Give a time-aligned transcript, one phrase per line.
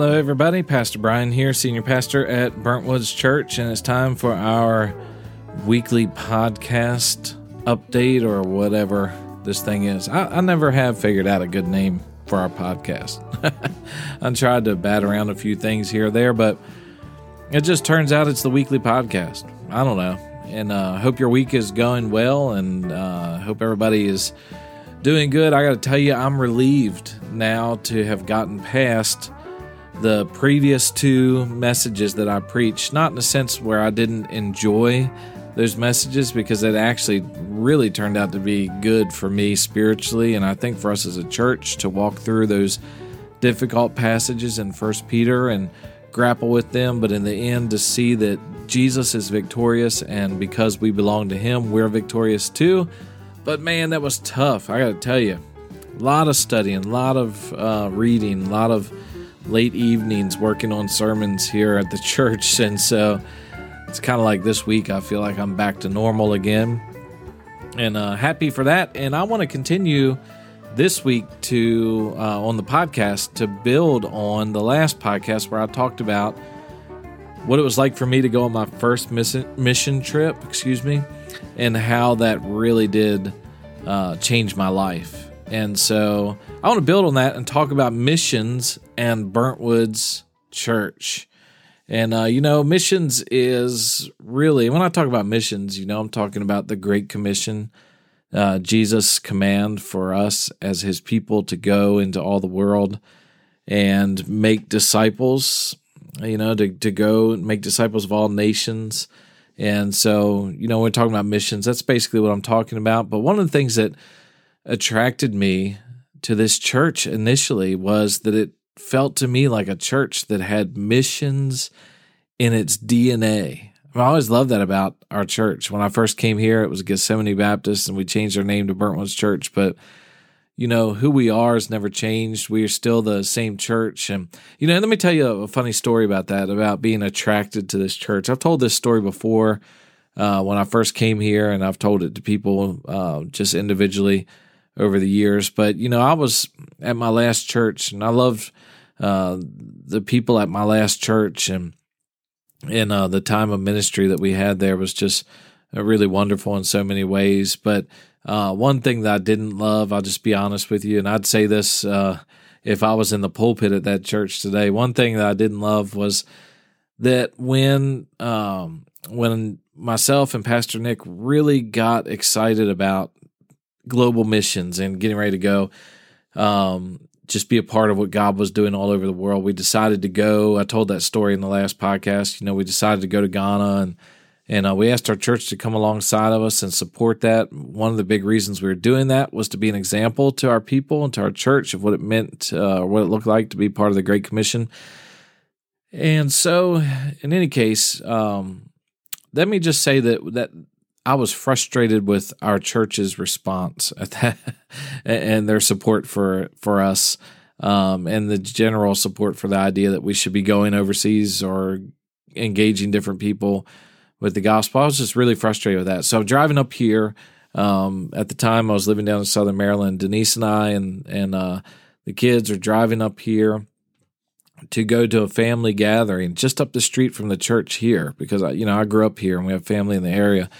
[0.00, 0.62] Hello, everybody.
[0.62, 4.94] Pastor Brian here, senior pastor at Burntwoods Church, and it's time for our
[5.66, 9.12] weekly podcast update or whatever
[9.42, 10.08] this thing is.
[10.08, 13.18] I, I never have figured out a good name for our podcast.
[14.22, 16.58] I tried to bat around a few things here or there, but
[17.50, 19.52] it just turns out it's the weekly podcast.
[19.68, 20.12] I don't know.
[20.44, 24.32] And uh, hope your week is going well, and uh, hope everybody is
[25.02, 25.52] doing good.
[25.52, 29.32] I got to tell you, I'm relieved now to have gotten past
[30.00, 35.10] the previous two messages that I preached, not in a sense where I didn't enjoy
[35.56, 40.44] those messages because it actually really turned out to be good for me spiritually and
[40.44, 42.78] I think for us as a church to walk through those
[43.40, 45.68] difficult passages in First Peter and
[46.12, 48.38] grapple with them, but in the end to see that
[48.68, 52.88] Jesus is victorious and because we belong to him, we're victorious too.
[53.42, 54.70] But man, that was tough.
[54.70, 55.40] I got to tell you,
[55.98, 58.92] a lot of studying, a lot of uh, reading, a lot of
[59.48, 62.60] late evenings working on sermons here at the church.
[62.68, 63.20] And so
[63.88, 66.80] it's kind of like this week, I feel like I'm back to normal again.
[67.76, 68.96] And uh, happy for that.
[68.96, 70.18] And I want to continue
[70.74, 75.66] this week to uh, on the podcast to build on the last podcast where I
[75.66, 76.36] talked about
[77.46, 81.02] what it was like for me to go on my first mission trip, excuse me,
[81.56, 83.32] and how that really did
[83.86, 85.30] uh, change my life.
[85.46, 86.36] And so
[86.68, 91.26] I want to build on that and talk about missions and Burntwoods Church.
[91.88, 96.10] And, uh, you know, missions is really, when I talk about missions, you know, I'm
[96.10, 97.70] talking about the Great Commission,
[98.34, 102.98] uh, Jesus' command for us as his people to go into all the world
[103.66, 105.74] and make disciples,
[106.20, 109.08] you know, to, to go and make disciples of all nations.
[109.56, 111.64] And so, you know, we're talking about missions.
[111.64, 113.08] That's basically what I'm talking about.
[113.08, 113.94] But one of the things that
[114.66, 115.78] attracted me
[116.22, 120.76] to this church initially was that it felt to me like a church that had
[120.76, 121.70] missions
[122.38, 123.70] in its DNA.
[123.94, 125.70] I always loved that about our church.
[125.70, 128.74] When I first came here, it was Gethsemane Baptist, and we changed our name to
[128.74, 129.52] Burntwoods Church.
[129.52, 129.76] But
[130.56, 132.48] you know who we are has never changed.
[132.48, 134.78] We are still the same church, and you know.
[134.78, 138.28] Let me tell you a funny story about that, about being attracted to this church.
[138.28, 139.60] I've told this story before
[140.16, 144.26] uh, when I first came here, and I've told it to people uh, just individually
[144.78, 145.50] over the years.
[145.50, 146.48] But you know, I was
[146.80, 148.52] at my last church, and I loved
[149.00, 151.74] uh, the people at my last church, and
[152.68, 155.26] and uh, the time of ministry that we had there was just
[155.76, 157.56] uh, really wonderful in so many ways.
[157.56, 157.86] But
[158.24, 161.26] uh, one thing that I didn't love, I'll just be honest with you, and I'd
[161.26, 162.20] say this uh,
[162.64, 164.70] if I was in the pulpit at that church today.
[164.70, 166.24] One thing that I didn't love was
[166.98, 173.12] that when um, when myself and Pastor Nick really got excited about
[173.88, 175.70] global missions and getting ready to go.
[176.34, 179.44] Um, just be a part of what God was doing all over the world.
[179.44, 180.58] We decided to go.
[180.58, 182.40] I told that story in the last podcast.
[182.40, 183.96] You know, we decided to go to Ghana and
[184.50, 187.52] and uh, we asked our church to come alongside of us and support that.
[187.52, 190.48] One of the big reasons we were doing that was to be an example to
[190.48, 193.50] our people and to our church of what it meant, uh, what it looked like
[193.50, 194.70] to be part of the Great Commission.
[195.92, 196.82] And so,
[197.20, 198.70] in any case, um,
[199.34, 200.50] let me just say that that
[201.06, 204.38] I was frustrated with our church's response at that
[205.04, 207.16] and their support for for us
[207.60, 211.80] um, and the general support for the idea that we should be going overseas or
[212.36, 213.66] engaging different people
[214.20, 214.80] with the gospel.
[214.80, 216.04] I was just really frustrated with that.
[216.04, 217.14] So driving up here
[217.54, 220.00] um, at the time, I was living down in Southern Maryland.
[220.00, 221.60] Denise and I and and uh,
[222.04, 223.66] the kids are driving up here
[224.70, 228.42] to go to a family gathering just up the street from the church here because
[228.42, 230.50] I, you know I grew up here and we have family in the area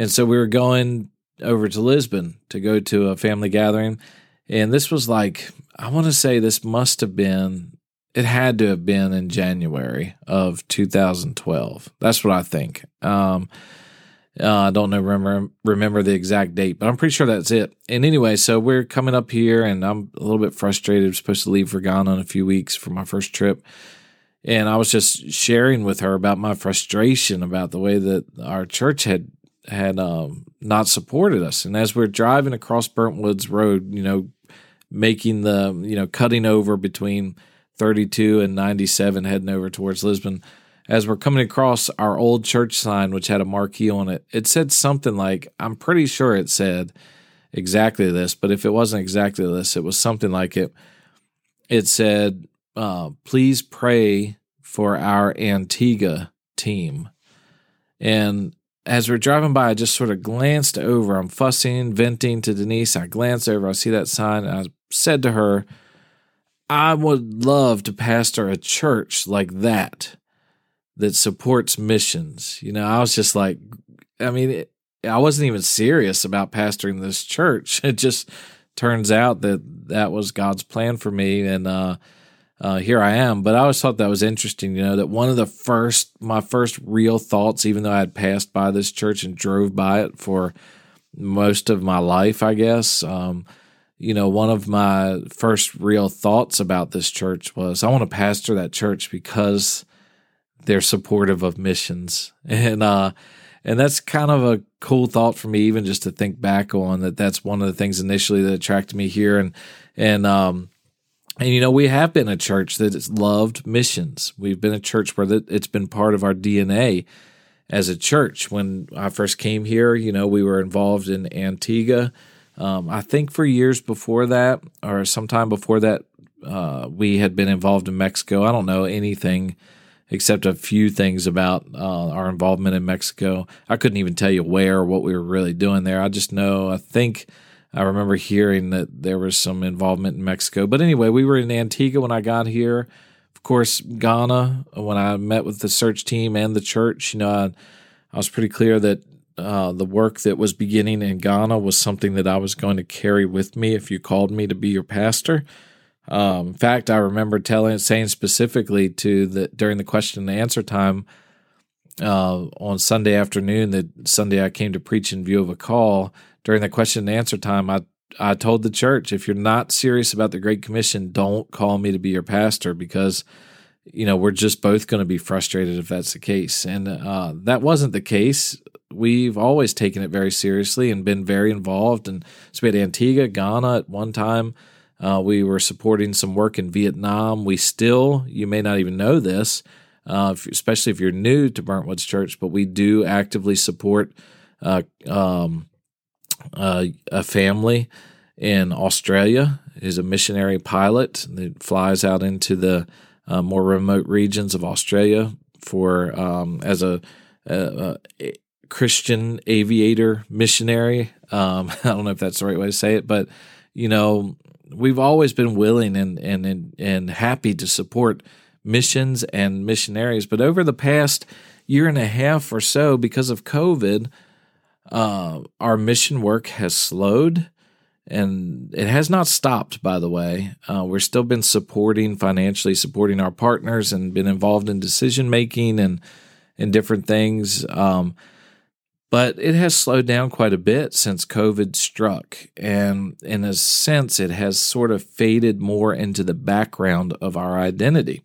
[0.00, 1.10] and so we were going
[1.42, 3.98] over to Lisbon to go to a family gathering.
[4.48, 7.76] And this was like, I want to say this must have been,
[8.14, 11.90] it had to have been in January of 2012.
[12.00, 12.82] That's what I think.
[13.02, 13.50] Um,
[14.40, 17.74] uh, I don't know remember remember the exact date, but I'm pretty sure that's it.
[17.86, 21.08] And anyway, so we're coming up here, and I'm a little bit frustrated.
[21.08, 23.62] I'm supposed to leave for Ghana in a few weeks for my first trip,
[24.44, 28.64] and I was just sharing with her about my frustration about the way that our
[28.64, 29.30] church had
[29.70, 31.64] had um, not supported us.
[31.64, 34.28] And as we're driving across Burnt Woods Road, you know,
[34.90, 37.36] making the you know cutting over between
[37.80, 40.42] 32 and 97, heading over towards Lisbon.
[40.88, 44.46] As we're coming across our old church sign, which had a marquee on it, it
[44.46, 46.92] said something like, I'm pretty sure it said
[47.52, 50.74] exactly this, but if it wasn't exactly this, it was something like it.
[51.70, 57.08] It said, uh, Please pray for our Antigua team.
[57.98, 58.54] And
[58.86, 61.16] as we're driving by, I just sort of glanced over.
[61.16, 62.96] I'm fussing, venting to Denise.
[62.96, 65.66] I glanced over, I see that sign, and I said to her,
[66.68, 70.16] I would love to pastor a church like that
[70.96, 72.62] that supports missions.
[72.62, 73.58] You know, I was just like,
[74.20, 74.72] I mean, it,
[75.04, 77.80] I wasn't even serious about pastoring this church.
[77.84, 78.30] It just
[78.76, 81.42] turns out that that was God's plan for me.
[81.42, 81.96] And, uh,
[82.60, 83.42] uh, here I am.
[83.42, 86.40] But I always thought that was interesting, you know, that one of the first, my
[86.40, 90.18] first real thoughts, even though I had passed by this church and drove by it
[90.18, 90.52] for
[91.16, 93.46] most of my life, I guess, um,
[93.98, 98.14] you know, one of my first real thoughts about this church was I want to
[98.14, 99.84] pastor that church because
[100.64, 102.32] they're supportive of missions.
[102.46, 103.12] And, uh,
[103.62, 107.00] and that's kind of a cool thought for me, even just to think back on
[107.00, 107.18] that.
[107.18, 109.38] That's one of the things initially that attracted me here.
[109.38, 109.54] And,
[109.98, 110.70] and, um,
[111.38, 114.32] and you know, we have been a church that has loved missions.
[114.36, 117.04] We've been a church where it's been part of our DNA
[117.68, 118.50] as a church.
[118.50, 122.12] When I first came here, you know, we were involved in Antigua.
[122.58, 126.02] Um, I think for years before that, or sometime before that,
[126.44, 128.44] uh, we had been involved in Mexico.
[128.44, 129.56] I don't know anything
[130.10, 133.46] except a few things about uh, our involvement in Mexico.
[133.68, 136.02] I couldn't even tell you where or what we were really doing there.
[136.02, 137.26] I just know, I think
[137.72, 140.66] I remember hearing that there was some involvement in Mexico.
[140.66, 142.88] But anyway, we were in Antigua when I got here.
[143.34, 147.30] Of course, Ghana, when I met with the search team and the church, you know,
[147.30, 147.44] I,
[148.12, 149.04] I was pretty clear that
[149.38, 152.84] uh, the work that was beginning in Ghana was something that I was going to
[152.84, 155.44] carry with me if you called me to be your pastor.
[156.08, 160.62] Um, in fact, I remember telling, saying specifically to the during the question and answer
[160.62, 161.06] time
[162.02, 166.12] uh, on Sunday afternoon that Sunday I came to preach in view of a call
[166.44, 167.80] during the question and answer time, I
[168.18, 171.92] I told the church, if you're not serious about the Great Commission, don't call me
[171.92, 173.24] to be your pastor because,
[173.84, 176.64] you know, we're just both going to be frustrated if that's the case.
[176.64, 178.60] And uh, that wasn't the case.
[178.92, 182.08] We've always taken it very seriously and been very involved.
[182.08, 184.54] And so we had Antigua, Ghana at one time.
[184.98, 187.44] Uh, we were supporting some work in Vietnam.
[187.44, 189.62] We still, you may not even know this,
[190.04, 194.12] uh, if, especially if you're new to Burntwoods Church, but we do actively support
[194.60, 195.69] uh, um,
[196.54, 197.88] uh, a family
[198.36, 199.60] in Australia.
[199.80, 202.86] He's a missionary pilot that flies out into the
[203.26, 207.00] uh, more remote regions of Australia for um, as a,
[207.46, 208.32] a, a,
[208.68, 211.12] Christian aviator missionary.
[211.32, 213.28] Um, I don't know if that's the right way to say it, but
[213.74, 214.36] you know
[214.72, 218.22] we've always been willing and and and happy to support
[218.64, 220.26] missions and missionaries.
[220.26, 221.26] But over the past
[221.66, 224.08] year and a half or so, because of COVID,
[224.90, 227.50] uh, our mission work has slowed
[228.06, 230.54] and it has not stopped by the way.
[230.68, 235.78] Uh, we're still been supporting financially supporting our partners and been involved in decision making
[235.78, 236.00] and
[236.58, 237.64] and different things.
[237.70, 238.14] Um,
[239.10, 242.36] but it has slowed down quite a bit since covid struck.
[242.56, 247.58] And in a sense it has sort of faded more into the background of our
[247.58, 248.22] identity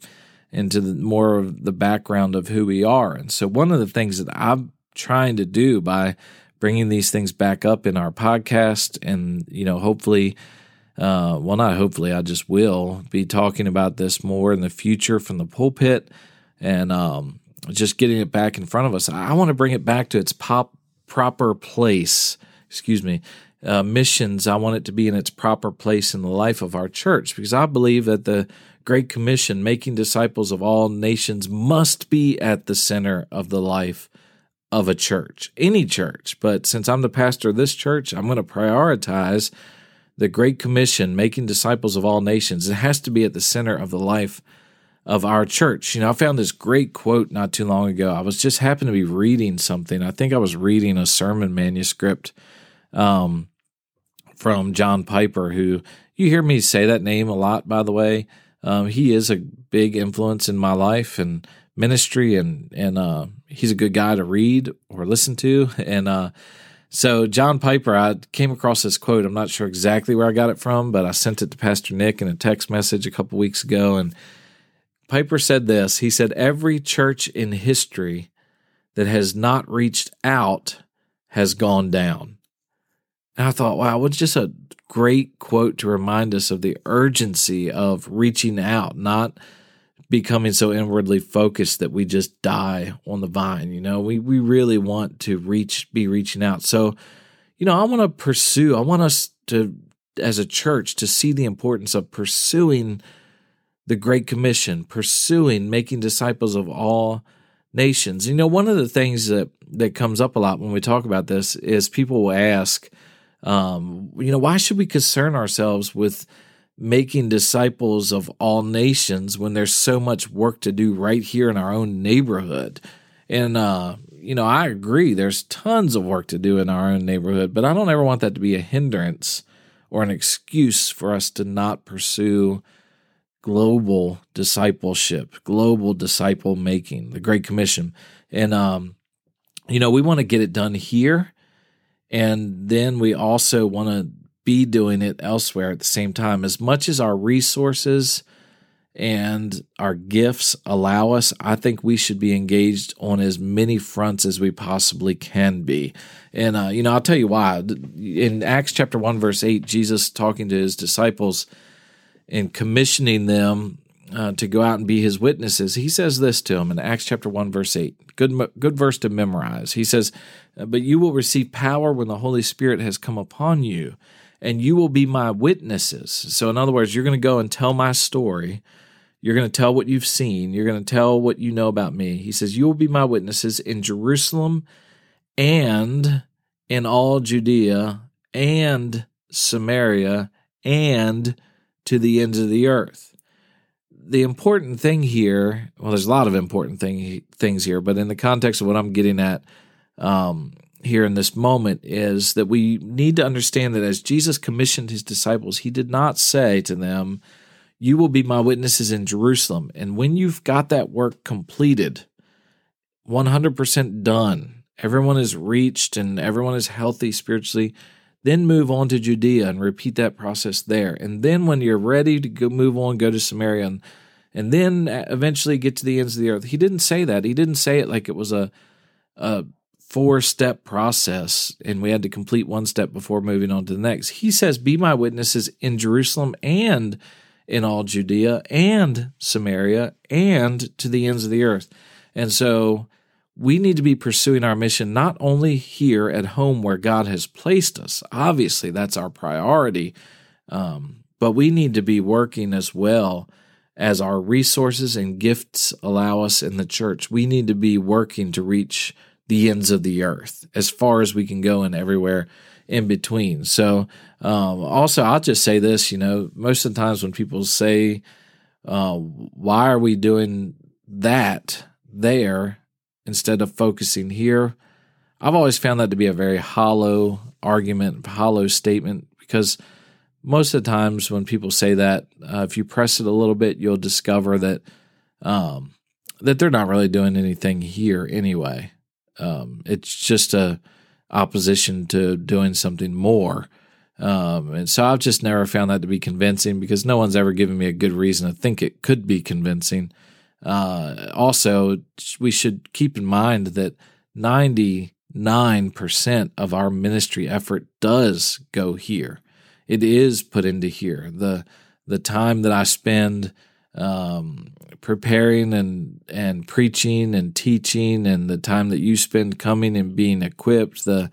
[0.51, 3.13] into the, more of the background of who we are.
[3.13, 6.15] And so one of the things that i'm trying to do by
[6.65, 8.97] bringing these things back up in our podcast.
[9.07, 10.35] And you know hopefully
[10.97, 15.19] uh, well not hopefully i just will be talking about this more in the future
[15.19, 16.09] from the pulpit
[16.59, 17.39] and um,
[17.69, 19.09] just getting it back in front of us.
[19.09, 20.75] I want to bring it back to its pop
[21.05, 23.21] proper place excuse me
[23.61, 24.47] uh, missions.
[24.47, 27.35] I want it to be in its proper place in the life of our church
[27.35, 28.47] because i believe that the
[28.85, 34.09] great commission making disciples of all nations must be at the center of the life
[34.75, 36.37] of a church, any church.
[36.41, 39.49] But since I'm the pastor of this church, I'm going to prioritize
[40.17, 42.67] the Great Commission, making disciples of all nations.
[42.67, 44.41] It has to be at the center of the life
[45.05, 45.95] of our church.
[45.95, 48.13] You know, I found this great quote not too long ago.
[48.13, 50.03] I was just happened to be reading something.
[50.03, 52.33] I think I was reading a sermon manuscript
[52.91, 53.47] um,
[54.35, 55.83] from John Piper, who
[56.17, 58.27] you hear me say that name a lot, by the way.
[58.61, 63.71] Um, he is a big influence in my life and ministry, and and uh, he's
[63.71, 65.69] a good guy to read or listen to.
[65.77, 66.31] And uh,
[66.89, 69.25] so, John Piper, I came across this quote.
[69.25, 71.93] I'm not sure exactly where I got it from, but I sent it to Pastor
[71.93, 73.97] Nick in a text message a couple weeks ago.
[73.97, 74.15] And
[75.07, 78.31] Piper said this He said, Every church in history
[78.95, 80.79] that has not reached out
[81.29, 82.37] has gone down.
[83.37, 84.53] And I thought, wow, what's just a
[84.87, 89.37] great quote to remind us of the urgency of reaching out, not
[90.21, 93.73] becoming so inwardly focused that we just die on the vine.
[93.73, 96.61] You know, we we really want to reach, be reaching out.
[96.61, 96.95] So,
[97.57, 98.77] you know, I want to pursue.
[98.77, 99.75] I want us to,
[100.17, 103.01] as a church, to see the importance of pursuing
[103.87, 107.25] the Great Commission, pursuing making disciples of all
[107.73, 108.25] nations.
[108.25, 111.03] You know, one of the things that that comes up a lot when we talk
[111.03, 112.87] about this is people will ask,
[113.43, 116.25] um, you know, why should we concern ourselves with
[116.77, 121.57] making disciples of all nations when there's so much work to do right here in
[121.57, 122.81] our own neighborhood.
[123.29, 127.05] And, uh, you know, I agree, there's tons of work to do in our own
[127.05, 129.43] neighborhood, but I don't ever want that to be a hindrance
[129.89, 132.61] or an excuse for us to not pursue
[133.41, 137.93] global discipleship, global disciple making, the Great Commission.
[138.31, 138.95] And, um,
[139.69, 141.31] you know, we want to get it done here.
[142.09, 146.45] And then we also want to be doing it elsewhere at the same time.
[146.45, 148.23] As much as our resources
[148.95, 154.23] and our gifts allow us, I think we should be engaged on as many fronts
[154.23, 155.93] as we possibly can be.
[156.31, 157.57] And, uh, you know, I'll tell you why.
[157.97, 161.47] In Acts chapter 1, verse 8, Jesus talking to his disciples,
[162.27, 163.77] and commissioning them
[164.15, 167.05] uh, to go out and be his witnesses, he says this to them in Acts
[167.05, 168.15] chapter 1, verse 8.
[168.15, 169.73] Good, good verse to memorize.
[169.73, 170.11] He says,
[170.55, 173.95] But you will receive power when the Holy Spirit has come upon you,
[174.41, 176.11] and you will be my witnesses.
[176.11, 178.61] So, in other words, you're going to go and tell my story.
[179.21, 180.53] You're going to tell what you've seen.
[180.53, 182.17] You're going to tell what you know about me.
[182.17, 184.65] He says, You will be my witnesses in Jerusalem
[185.37, 186.23] and
[186.69, 188.01] in all Judea
[188.33, 190.29] and Samaria
[190.63, 191.39] and
[191.85, 193.15] to the ends of the earth.
[193.91, 198.07] The important thing here, well, there's a lot of important thing, things here, but in
[198.07, 199.43] the context of what I'm getting at
[199.97, 200.53] um,
[200.85, 205.03] here in this moment, is that we need to understand that as Jesus commissioned his
[205.03, 207.21] disciples, he did not say to them,
[207.79, 209.71] You will be my witnesses in Jerusalem.
[209.75, 212.05] And when you've got that work completed,
[213.07, 217.73] 100% done, everyone is reached and everyone is healthy spiritually,
[218.23, 220.97] then move on to Judea and repeat that process there.
[220.99, 223.81] And then when you're ready to go move on, go to Samaria and,
[224.33, 226.45] and then eventually get to the ends of the earth.
[226.45, 227.23] He didn't say that.
[227.23, 228.51] He didn't say it like it was a,
[229.15, 229.45] a
[229.95, 233.79] four step process and we had to complete one step before moving on to the
[233.79, 234.09] next.
[234.09, 236.97] He says, Be my witnesses in Jerusalem and
[237.47, 241.69] in all Judea and Samaria and to the ends of the earth.
[242.13, 242.87] And so
[243.37, 247.25] we need to be pursuing our mission not only here at home where God has
[247.25, 248.03] placed us.
[248.11, 249.95] Obviously, that's our priority.
[250.49, 253.29] Um, but we need to be working as well
[253.77, 257.09] as our resources and gifts allow us in the church.
[257.09, 258.93] We need to be working to reach
[259.27, 262.27] the ends of the earth as far as we can go and everywhere
[262.67, 263.43] in between.
[263.45, 263.87] So,
[264.21, 268.01] um, also, I'll just say this you know, most of the times when people say,
[268.67, 270.55] uh, why are we doing
[270.87, 272.59] that there?
[273.05, 274.55] instead of focusing here.
[275.21, 279.57] I've always found that to be a very hollow argument, hollow statement, because
[280.23, 283.35] most of the times when people say that, uh, if you press it a little
[283.35, 284.61] bit, you'll discover that
[285.21, 285.71] um,
[286.21, 288.71] that they're not really doing anything here anyway.
[289.19, 290.59] Um, it's just a
[291.11, 293.47] opposition to doing something more.
[293.97, 297.31] Um, and so I've just never found that to be convincing because no one's ever
[297.31, 299.93] given me a good reason to think it could be convincing.
[300.43, 301.77] Uh, also,
[302.19, 303.77] we should keep in mind that
[304.17, 309.21] 99% of our ministry effort does go here.
[309.67, 311.09] It is put into here.
[311.11, 311.43] The
[311.87, 313.31] the time that I spend
[313.75, 314.47] um,
[314.81, 320.21] preparing and and preaching and teaching, and the time that you spend coming and being
[320.21, 321.09] equipped, the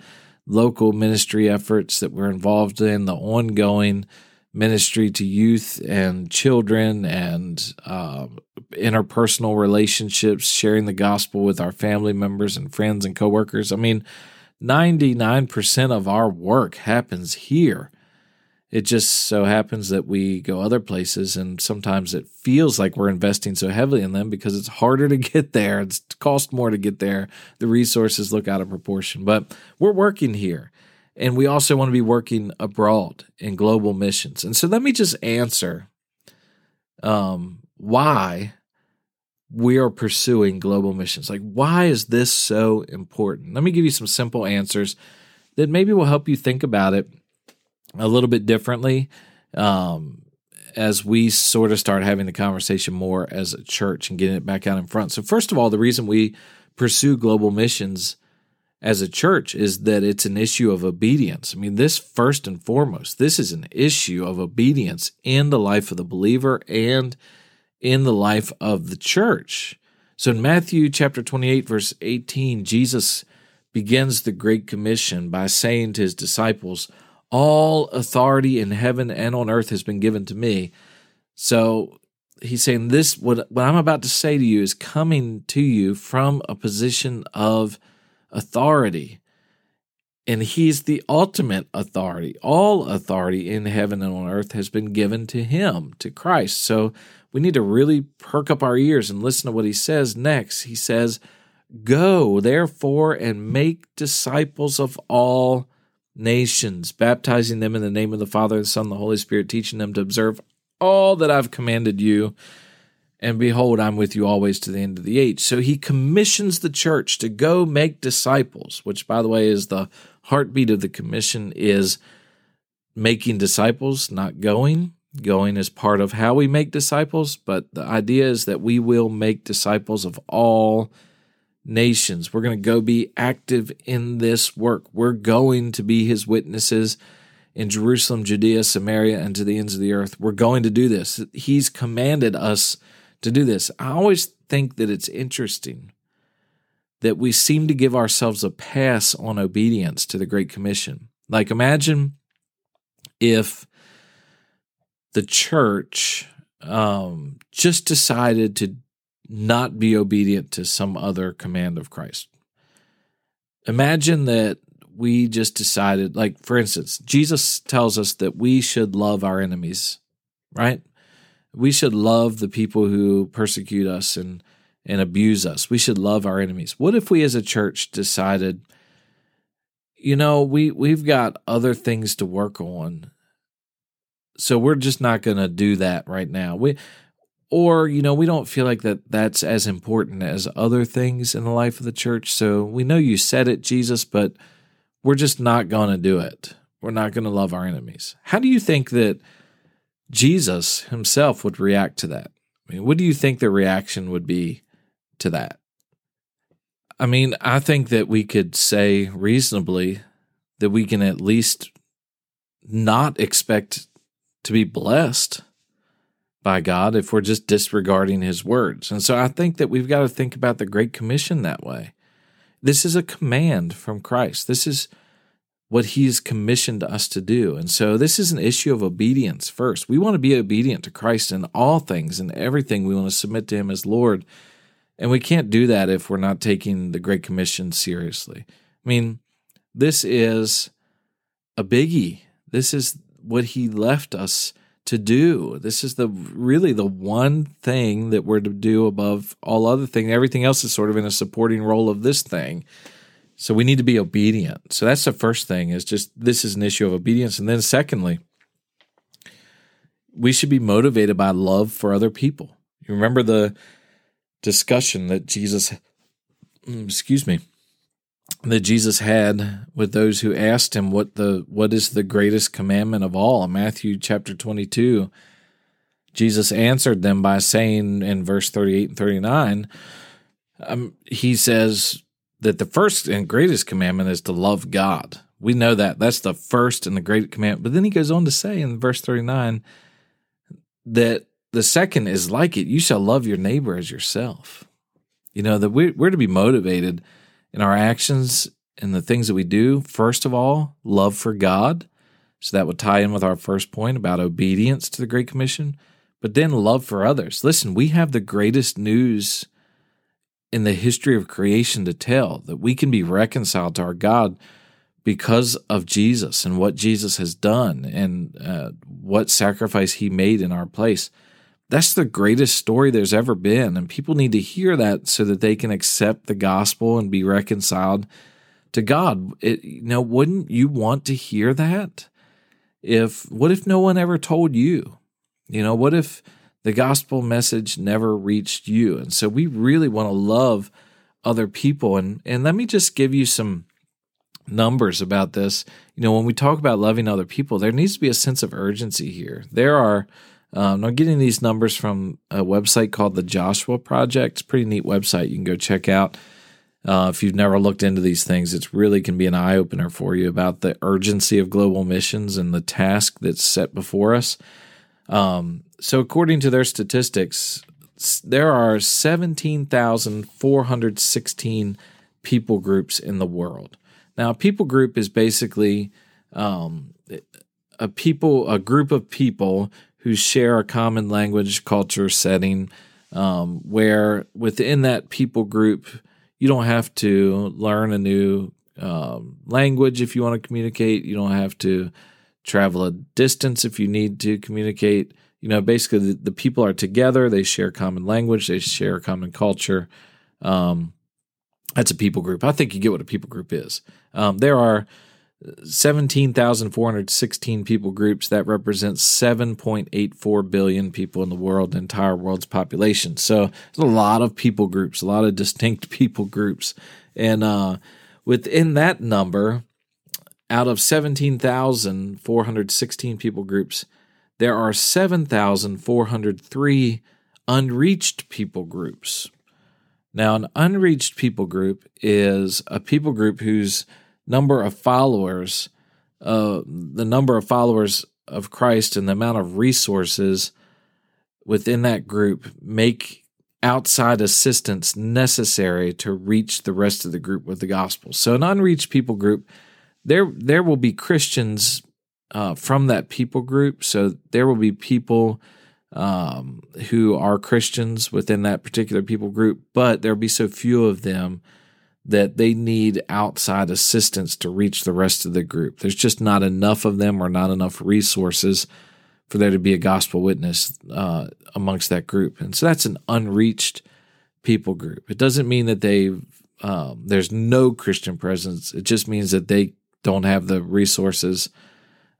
[0.46, 4.04] local ministry efforts that we're involved in, the ongoing
[4.54, 8.26] ministry to youth and children and uh,
[8.72, 13.72] interpersonal relationships, sharing the gospel with our family members and friends and coworkers.
[13.72, 14.04] I mean,
[14.62, 17.90] 99% of our work happens here.
[18.72, 23.10] It just so happens that we go other places, and sometimes it feels like we're
[23.10, 25.80] investing so heavily in them because it's harder to get there.
[25.82, 27.28] It's cost more to get there.
[27.58, 30.72] The resources look out of proportion, but we're working here.
[31.14, 34.42] And we also want to be working abroad in global missions.
[34.42, 35.90] And so let me just answer
[37.02, 38.54] um, why
[39.50, 41.28] we are pursuing global missions.
[41.28, 43.52] Like, why is this so important?
[43.52, 44.96] Let me give you some simple answers
[45.56, 47.10] that maybe will help you think about it
[47.98, 49.08] a little bit differently
[49.54, 50.22] um,
[50.76, 54.46] as we sort of start having the conversation more as a church and getting it
[54.46, 55.12] back out in front.
[55.12, 56.34] So, first of all, the reason we
[56.76, 58.16] pursue global missions
[58.80, 61.54] as a church is that it's an issue of obedience.
[61.54, 65.90] I mean, this first and foremost, this is an issue of obedience in the life
[65.90, 67.16] of the believer and
[67.80, 69.78] in the life of the church.
[70.16, 73.24] So in Matthew chapter 28 verse 18, Jesus
[73.72, 76.90] begins the great commission by saying to his disciples,
[77.32, 80.70] "All authority in heaven and on earth has been given to me."
[81.34, 81.98] So
[82.42, 85.94] he's saying this what what I'm about to say to you is coming to you
[85.96, 87.78] from a position of
[88.30, 89.18] authority.
[90.26, 92.36] and he's the ultimate authority.
[92.42, 96.60] All authority in heaven and on earth has been given to him, to Christ.
[96.60, 96.92] So
[97.32, 100.62] we need to really perk up our ears and listen to what he says next.
[100.62, 101.18] He says,
[101.84, 105.66] Go, therefore, and make disciples of all
[106.14, 109.16] nations, baptizing them in the name of the Father, and the Son, and the Holy
[109.16, 110.40] Spirit, teaching them to observe
[110.80, 112.34] all that I've commanded you.
[113.20, 115.40] And behold, I'm with you always to the end of the age.
[115.40, 119.88] So he commissions the church to go make disciples, which, by the way, is the
[120.24, 121.98] heartbeat of the commission is
[122.96, 124.94] making disciples, not going.
[125.20, 129.08] Going is part of how we make disciples, but the idea is that we will
[129.08, 130.90] make disciples of all
[131.64, 132.32] nations.
[132.32, 134.84] We're going to go be active in this work.
[134.92, 136.96] We're going to be his witnesses
[137.54, 140.18] in Jerusalem, Judea, Samaria, and to the ends of the earth.
[140.18, 141.20] We're going to do this.
[141.32, 142.76] He's commanded us
[143.20, 143.70] to do this.
[143.78, 145.92] I always think that it's interesting
[147.00, 151.08] that we seem to give ourselves a pass on obedience to the Great Commission.
[151.28, 152.14] Like, imagine
[153.20, 153.66] if
[155.12, 156.28] the church
[156.62, 158.76] um, just decided to
[159.32, 162.28] not be obedient to some other command of Christ.
[163.66, 164.58] Imagine that
[164.94, 170.00] we just decided, like, for instance, Jesus tells us that we should love our enemies,
[170.54, 170.82] right?
[171.54, 174.42] We should love the people who persecute us and
[174.84, 175.70] and abuse us.
[175.70, 176.78] We should love our enemies.
[176.78, 178.62] What if we as a church decided,
[179.96, 183.10] you know, we we've got other things to work on.
[184.36, 186.56] So we're just not going to do that right now.
[186.56, 186.76] We
[187.52, 191.44] or you know we don't feel like that that's as important as other things in
[191.44, 192.32] the life of the church.
[192.32, 194.32] So we know you said it jesus but
[195.04, 196.54] we're just not going to do it.
[196.80, 198.16] We're not going to love our enemies.
[198.22, 199.20] How do you think that
[200.10, 202.32] jesus himself would react to that?
[202.68, 204.62] I mean what do you think the reaction would be
[205.18, 205.60] to that?
[206.98, 210.00] I mean i think that we could say reasonably
[210.58, 211.70] that we can at least
[212.66, 213.88] not expect
[214.44, 215.42] to be blessed
[216.42, 218.90] by God if we're just disregarding his words.
[218.90, 221.94] And so I think that we've got to think about the Great Commission that way.
[222.62, 224.46] This is a command from Christ.
[224.46, 224.88] This is
[225.68, 227.56] what he's commissioned us to do.
[227.56, 229.88] And so this is an issue of obedience first.
[229.88, 232.86] We want to be obedient to Christ in all things and everything.
[232.86, 234.26] We want to submit to him as Lord.
[234.98, 238.44] And we can't do that if we're not taking the Great Commission seriously.
[238.48, 239.20] I mean,
[239.74, 240.70] this is
[241.56, 242.20] a biggie.
[242.50, 244.52] This is what he left us
[244.86, 245.58] to do.
[245.58, 250.10] This is the really the one thing that we're to do above all other things.
[250.10, 252.64] Everything else is sort of in a supporting role of this thing.
[253.36, 254.72] So we need to be obedient.
[254.72, 257.38] So that's the first thing is just this is an issue of obedience.
[257.38, 258.20] And then secondly,
[260.14, 262.56] we should be motivated by love for other people.
[262.86, 263.54] You remember the
[264.42, 265.72] discussion that Jesus
[266.66, 267.40] mm, excuse me
[268.42, 273.04] that Jesus had with those who asked him what the what is the greatest commandment
[273.04, 273.44] of all.
[273.44, 275.10] In Matthew chapter 22,
[276.12, 279.68] Jesus answered them by saying in verse 38 and 39,
[280.60, 282.02] um, he says
[282.40, 285.20] that the first and greatest commandment is to love God.
[285.40, 285.98] We know that.
[285.98, 287.62] That's the first and the great commandment.
[287.62, 289.62] But then he goes on to say in verse 39
[290.86, 294.64] that the second is like it you shall love your neighbor as yourself.
[295.32, 297.02] You know, that we're, we're to be motivated
[297.52, 301.88] in our actions and the things that we do, first of all, love for God.
[302.40, 305.76] So that would tie in with our first point about obedience to the Great Commission,
[306.20, 307.44] but then love for others.
[307.44, 309.46] Listen, we have the greatest news
[310.52, 314.36] in the history of creation to tell that we can be reconciled to our God
[315.04, 320.52] because of Jesus and what Jesus has done and uh, what sacrifice he made in
[320.52, 321.10] our place.
[321.72, 323.78] That's the greatest story there's ever been.
[323.78, 327.24] And people need to hear that so that they can accept the gospel and be
[327.24, 328.06] reconciled
[328.72, 329.32] to God.
[329.40, 332.10] It, you know, wouldn't you want to hear that?
[332.82, 334.98] If what if no one ever told you?
[335.48, 336.22] You know, what if
[336.62, 338.98] the gospel message never reached you?
[338.98, 340.70] And so we really want to love
[341.24, 341.96] other people.
[341.96, 343.64] And and let me just give you some
[344.46, 345.64] numbers about this.
[345.96, 348.42] You know, when we talk about loving other people, there needs to be a sense
[348.42, 349.44] of urgency here.
[349.50, 350.06] There are
[350.54, 354.34] um, I'm getting these numbers from a website called the Joshua Project.
[354.34, 356.18] It's a pretty neat website you can go check out.
[356.84, 359.88] Uh, if you've never looked into these things, it really can be an eye opener
[359.88, 364.36] for you about the urgency of global missions and the task that's set before us.
[365.08, 367.62] Um, so, according to their statistics,
[368.24, 371.78] there are 17,416
[372.22, 373.76] people groups in the world.
[374.18, 375.92] Now, a people group is basically
[376.32, 376.94] um,
[377.78, 379.70] a people, a group of people
[380.02, 382.70] who share a common language, culture, setting,
[383.12, 385.86] um, where within that people group,
[386.38, 391.04] you don't have to learn a new um, language if you want to communicate.
[391.04, 391.92] You don't have to
[392.42, 395.14] travel a distance if you need to communicate.
[395.40, 397.30] You know, basically, the, the people are together.
[397.30, 398.48] They share common language.
[398.48, 399.88] They share common culture.
[400.40, 400.94] Um,
[401.76, 402.42] that's a people group.
[402.42, 403.82] I think you get what a people group is.
[404.14, 404.86] Um, there are
[405.64, 408.28] 17,416 people groups.
[408.28, 413.16] That represents 7.84 billion people in the world, the entire world's population.
[413.16, 416.74] So there's a lot of people groups, a lot of distinct people groups.
[417.16, 417.78] And uh,
[418.24, 419.64] within that number,
[420.48, 423.84] out of 17,416 people groups,
[424.38, 427.02] there are 7,403
[427.48, 429.28] unreached people groups.
[430.14, 433.86] Now, an unreached people group is a people group whose
[434.26, 435.68] number of followers,
[436.20, 440.52] uh, the number of followers of Christ and the amount of resources
[441.44, 443.24] within that group make
[443.62, 448.12] outside assistance necessary to reach the rest of the group with the gospel.
[448.12, 449.48] So, an unreached people group,
[450.04, 451.82] there there will be Christians
[452.32, 453.84] uh, from that people group.
[453.84, 455.40] So there will be people
[455.92, 461.02] um, who are Christians within that particular people group, but there'll be so few of
[461.02, 461.42] them
[462.04, 465.80] that they need outside assistance to reach the rest of the group.
[465.80, 468.66] There's just not enough of them or not enough resources
[469.28, 472.40] for there to be a gospel witness uh, amongst that group.
[472.40, 473.82] And so that's an unreached
[474.42, 475.10] people group.
[475.10, 476.10] It doesn't mean that they
[476.62, 478.72] um, there's no Christian presence.
[478.72, 481.48] It just means that they don't have the resources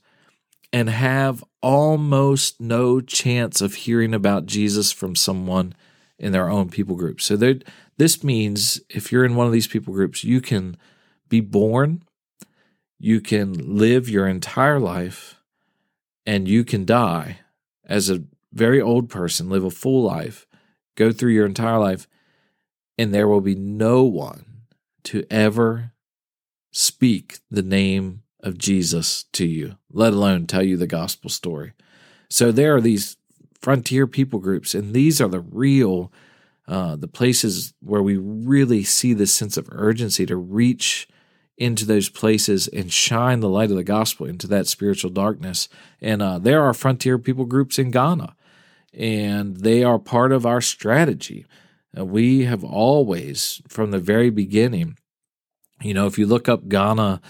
[0.73, 5.73] and have almost no chance of hearing about Jesus from someone
[6.17, 7.21] in their own people group.
[7.21, 7.37] So
[7.97, 10.77] this means if you're in one of these people groups, you can
[11.29, 12.03] be born,
[12.97, 15.39] you can live your entire life,
[16.25, 17.39] and you can die
[17.85, 20.47] as a very old person, live a full life,
[20.95, 22.07] Go through your entire life,
[22.97, 24.45] and there will be no one
[25.03, 25.91] to ever
[26.71, 31.73] speak the name of Jesus to you, let alone tell you the gospel story.
[32.29, 33.17] So there are these
[33.61, 36.11] frontier people groups, and these are the real,
[36.67, 41.07] uh, the places where we really see this sense of urgency to reach
[41.57, 45.69] into those places and shine the light of the gospel into that spiritual darkness.
[46.01, 48.35] And uh, there are frontier people groups in Ghana
[48.95, 51.45] and they are part of our strategy.
[51.97, 54.97] Uh, we have always, from the very beginning,
[55.81, 57.21] you know, if you look up Ghana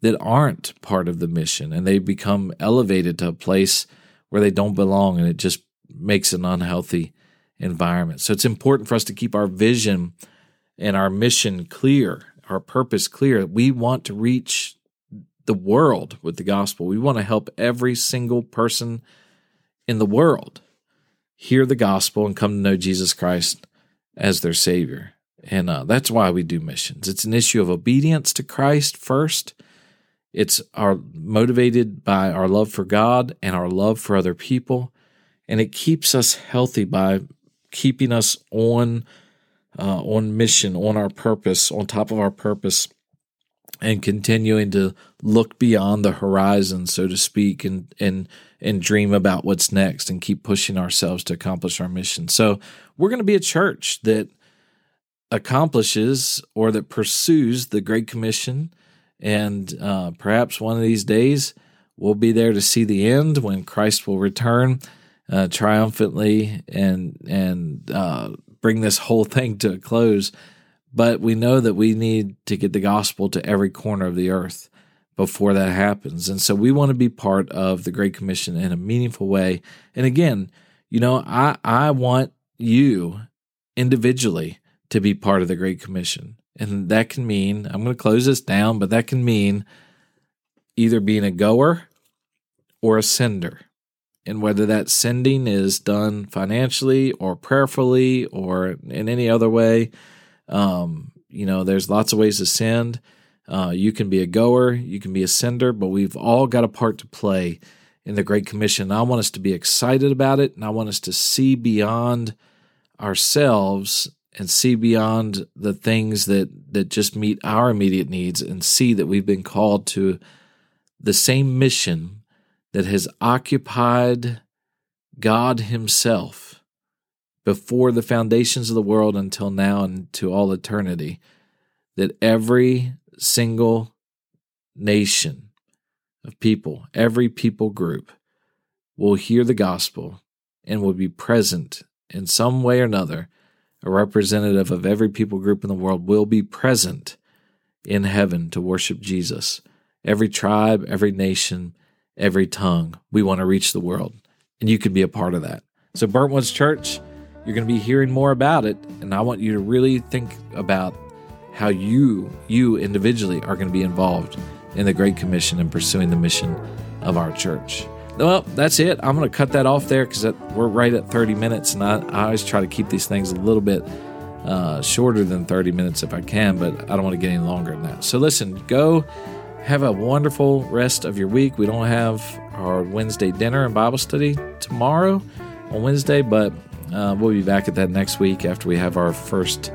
[0.02, 3.86] that aren't part of the mission and they become elevated to a place
[4.30, 5.62] where they don't belong and it just
[5.96, 7.14] makes an unhealthy
[7.64, 8.22] environment.
[8.22, 10.14] So it's important for us to keep our vision
[10.78, 13.46] and our mission clear, our purpose clear.
[13.46, 14.76] We want to reach
[15.46, 16.86] the world with the gospel.
[16.86, 19.02] We want to help every single person
[19.88, 20.62] in the world
[21.36, 23.68] hear the gospel and come to know Jesus Christ
[24.16, 25.14] as their Savior.
[25.44, 27.08] And uh, that's why we do missions.
[27.08, 29.54] It's an issue of obedience to Christ first.
[30.32, 34.94] It's our motivated by our love for God and our love for other people,
[35.48, 37.22] and it keeps us healthy by
[37.74, 39.04] keeping us on
[39.78, 42.88] uh, on mission, on our purpose, on top of our purpose,
[43.82, 48.30] and continuing to look beyond the horizon, so to speak, and and
[48.62, 52.30] and dream about what's next, and keep pushing ourselves to accomplish our mission.
[52.30, 52.60] So
[52.98, 54.30] we're going to be a church that
[55.32, 58.72] accomplishes or that pursues the Great Commission,
[59.20, 61.54] and uh, perhaps one of these days
[61.98, 64.80] we'll be there to see the end when Christ will return
[65.34, 68.30] uh, triumphantly and and uh,
[68.62, 70.32] bring this whole thing to a close.
[70.94, 74.30] But we know that we need to get the gospel to every corner of the
[74.30, 74.70] earth
[75.16, 76.30] before that happens.
[76.30, 79.64] And so we want to be part of the Great Commission in a meaningful way.
[79.96, 80.52] And again,
[80.92, 83.22] you know, I, I want you
[83.76, 86.38] individually to be part of the Great Commission.
[86.60, 89.66] And that can mean, I'm going to close this down, but that can mean
[90.76, 91.88] either being a goer
[92.84, 93.62] or a sender
[94.26, 99.92] and whether that sending is done financially or prayerfully or in any other way.
[100.48, 103.00] Um, you know, there's lots of ways to send.
[103.48, 106.64] Uh, you can be a goer, you can be a sender, but we've all got
[106.64, 107.60] a part to play
[108.06, 108.92] in the Great Commission.
[108.92, 112.36] I want us to be excited about it, and I want us to see beyond
[113.00, 118.94] ourselves and see beyond the things that that just meet our immediate needs and see
[118.94, 120.20] that we've been called to
[121.00, 122.23] the same mission
[122.74, 124.42] that has occupied
[125.20, 126.64] God Himself
[127.46, 131.20] before the foundations of the world until now and to all eternity,
[131.96, 133.94] that every single
[134.76, 135.50] nation
[136.26, 138.12] of people, every people group
[138.98, 140.22] will hear the gospel
[140.64, 143.28] and will be present in some way or another.
[143.86, 147.18] A representative of every people group in the world will be present
[147.86, 149.62] in heaven to worship Jesus.
[150.06, 151.76] Every tribe, every nation,
[152.18, 153.00] every tongue.
[153.12, 154.14] We want to reach the world,
[154.62, 155.64] and you can be a part of that.
[155.96, 157.00] So, Burntwoods Church,
[157.46, 160.36] you're going to be hearing more about it, and I want you to really think
[160.54, 160.96] about
[161.54, 164.38] how you, you individually, are going to be involved
[164.76, 166.56] in the Great Commission and pursuing the mission
[167.02, 167.86] of our church.
[168.18, 169.00] Well, that's it.
[169.04, 172.00] I'm going to cut that off there because we're right at 30 minutes, and I,
[172.00, 173.84] I, always try to keep these things a little bit
[174.46, 177.44] uh, shorter than 30 minutes if I can, but I don't want to get any
[177.44, 178.04] longer than that.
[178.04, 179.04] So, listen, go
[179.64, 181.58] have a wonderful rest of your week.
[181.58, 182.22] We don't have
[182.54, 185.22] our Wednesday dinner and Bible study tomorrow
[185.72, 186.52] on Wednesday, but
[186.94, 189.72] uh, we'll be back at that next week after we have our first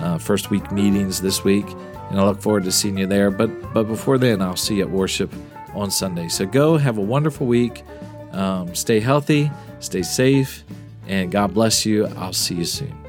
[0.00, 1.66] uh, first week meetings this week,
[2.10, 3.30] and I look forward to seeing you there.
[3.30, 5.32] But but before then, I'll see you at worship
[5.74, 6.28] on Sunday.
[6.28, 7.82] So go have a wonderful week.
[8.30, 9.50] Um, stay healthy,
[9.80, 10.64] stay safe,
[11.08, 12.06] and God bless you.
[12.16, 13.01] I'll see you soon.